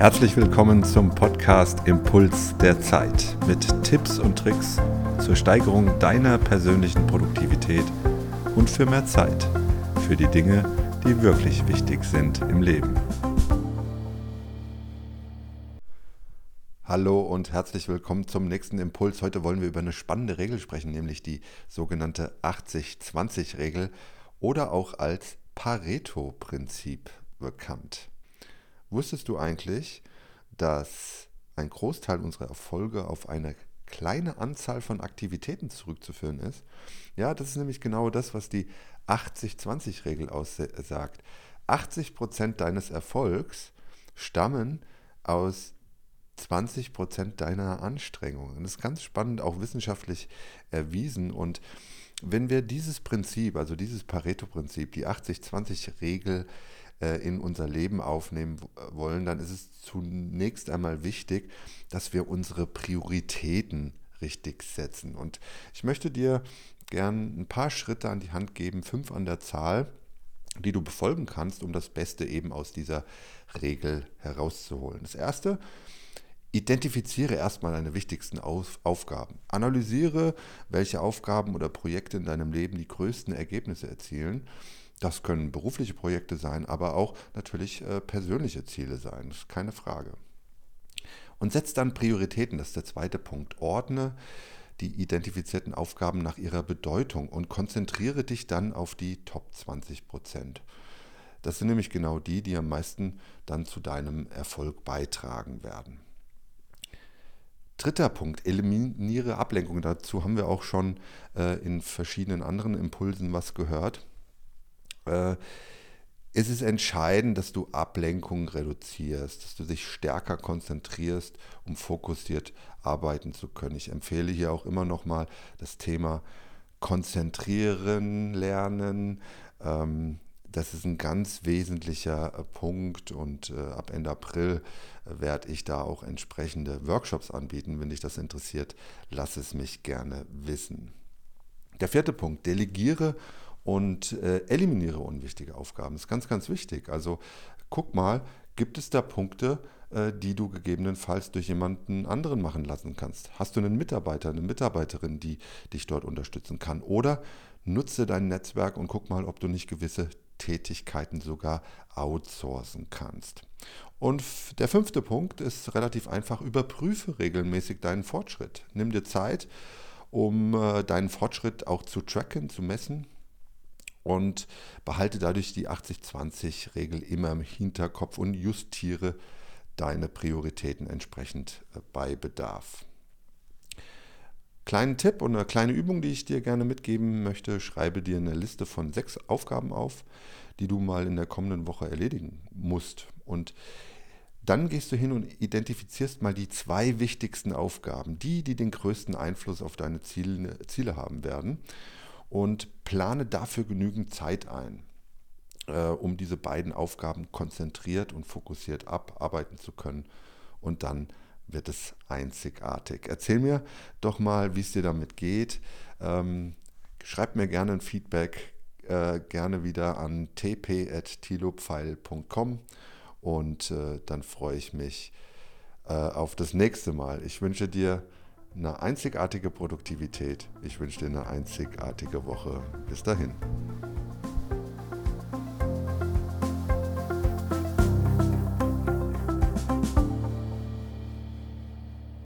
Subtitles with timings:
[0.00, 4.78] Herzlich willkommen zum Podcast Impuls der Zeit mit Tipps und Tricks
[5.22, 7.84] zur Steigerung deiner persönlichen Produktivität
[8.56, 9.46] und für mehr Zeit
[10.08, 10.64] für die Dinge,
[11.04, 12.94] die wirklich wichtig sind im Leben.
[16.84, 19.20] Hallo und herzlich willkommen zum nächsten Impuls.
[19.20, 23.90] Heute wollen wir über eine spannende Regel sprechen, nämlich die sogenannte 80-20-Regel
[24.38, 28.10] oder auch als Pareto-Prinzip bekannt.
[28.90, 30.02] Wusstest du eigentlich,
[30.56, 33.54] dass ein Großteil unserer Erfolge auf eine
[33.86, 36.64] kleine Anzahl von Aktivitäten zurückzuführen ist?
[37.16, 38.68] Ja, das ist nämlich genau das, was die
[39.06, 41.22] 80-20-Regel aussagt.
[41.68, 43.72] 80% deines Erfolgs
[44.14, 44.80] stammen
[45.22, 45.74] aus
[46.38, 48.62] 20% deiner Anstrengungen.
[48.62, 50.28] Das ist ganz spannend, auch wissenschaftlich
[50.70, 51.30] erwiesen.
[51.30, 51.60] Und
[52.22, 56.46] wenn wir dieses Prinzip, also dieses Pareto-Prinzip, die 80-20-Regel äh,
[57.00, 58.60] in unser Leben aufnehmen
[58.92, 61.50] wollen, dann ist es zunächst einmal wichtig,
[61.88, 65.14] dass wir unsere Prioritäten richtig setzen.
[65.14, 65.40] Und
[65.72, 66.42] ich möchte dir
[66.90, 69.90] gern ein paar Schritte an die Hand geben, fünf an der Zahl,
[70.58, 73.04] die du befolgen kannst, um das Beste eben aus dieser
[73.62, 75.00] Regel herauszuholen.
[75.02, 75.58] Das erste,
[76.52, 79.38] Identifiziere erstmal deine wichtigsten Aufgaben.
[79.46, 80.34] Analysiere,
[80.68, 84.48] welche Aufgaben oder Projekte in deinem Leben die größten Ergebnisse erzielen
[85.00, 89.72] das können berufliche Projekte sein, aber auch natürlich äh, persönliche Ziele sein, das ist keine
[89.72, 90.12] Frage.
[91.38, 93.60] Und setz dann Prioritäten, das ist der zweite Punkt.
[93.60, 94.14] Ordne
[94.80, 100.62] die identifizierten Aufgaben nach ihrer Bedeutung und konzentriere dich dann auf die Top 20 Prozent.
[101.42, 106.00] Das sind nämlich genau die, die am meisten dann zu deinem Erfolg beitragen werden.
[107.78, 109.80] Dritter Punkt, eliminiere Ablenkung.
[109.80, 111.00] Dazu haben wir auch schon
[111.34, 114.06] äh, in verschiedenen anderen Impulsen was gehört
[115.06, 115.36] äh,
[116.32, 123.34] ist es entscheidend, dass du Ablenkung reduzierst, dass du dich stärker konzentrierst, um fokussiert arbeiten
[123.34, 123.76] zu können.
[123.76, 125.26] Ich empfehle hier auch immer noch mal
[125.58, 126.22] das Thema
[126.78, 129.20] Konzentrieren lernen.
[129.60, 130.20] Ähm,
[130.52, 134.62] das ist ein ganz wesentlicher äh, Punkt und äh, ab Ende April
[135.04, 137.80] äh, werde ich da auch entsprechende Workshops anbieten.
[137.80, 138.74] Wenn dich das interessiert,
[139.10, 140.92] lass es mich gerne wissen.
[141.80, 143.14] Der vierte Punkt, delegiere
[143.70, 145.94] und äh, eliminiere unwichtige Aufgaben.
[145.94, 146.88] Das ist ganz, ganz wichtig.
[146.88, 147.20] Also
[147.68, 148.22] guck mal,
[148.56, 149.60] gibt es da Punkte,
[149.90, 153.30] äh, die du gegebenenfalls durch jemanden anderen machen lassen kannst?
[153.38, 155.38] Hast du einen Mitarbeiter, eine Mitarbeiterin, die
[155.72, 156.82] dich dort unterstützen kann?
[156.82, 157.22] Oder
[157.64, 161.62] nutze dein Netzwerk und guck mal, ob du nicht gewisse Tätigkeiten sogar
[161.94, 163.42] outsourcen kannst.
[164.00, 164.24] Und
[164.58, 168.64] der fünfte Punkt ist relativ einfach, überprüfe regelmäßig deinen Fortschritt.
[168.74, 169.46] Nimm dir Zeit,
[170.10, 173.06] um äh, deinen Fortschritt auch zu tracken, zu messen
[174.10, 174.48] und
[174.84, 179.14] behalte dadurch die 80-20-Regel immer im Hinterkopf und justiere
[179.76, 182.84] deine Prioritäten entsprechend äh, bei Bedarf.
[184.64, 188.34] Kleinen Tipp und eine kleine Übung, die ich dir gerne mitgeben möchte, schreibe dir eine
[188.34, 190.04] Liste von sechs Aufgaben auf,
[190.58, 193.06] die du mal in der kommenden Woche erledigen musst.
[193.24, 193.54] Und
[194.42, 199.14] dann gehst du hin und identifizierst mal die zwei wichtigsten Aufgaben, die, die den größten
[199.14, 201.58] Einfluss auf deine Ziele, Ziele haben werden
[202.30, 204.82] und plane dafür genügend Zeit ein,
[205.66, 210.06] äh, um diese beiden Aufgaben konzentriert und fokussiert abarbeiten zu können.
[210.60, 211.08] Und dann
[211.48, 213.08] wird es einzigartig.
[213.08, 213.62] Erzähl mir
[214.00, 215.60] doch mal, wie es dir damit geht.
[216.00, 216.56] Ähm,
[217.02, 218.52] schreib mir gerne ein Feedback,
[218.86, 222.58] äh, gerne wieder an tp.tilopfeil.com
[223.20, 225.12] und äh, dann freue ich mich
[225.88, 227.22] äh, auf das nächste Mal.
[227.24, 228.02] Ich wünsche dir
[228.54, 230.48] eine einzigartige Produktivität.
[230.62, 232.62] Ich wünsche dir eine einzigartige Woche.
[232.88, 233.32] Bis dahin.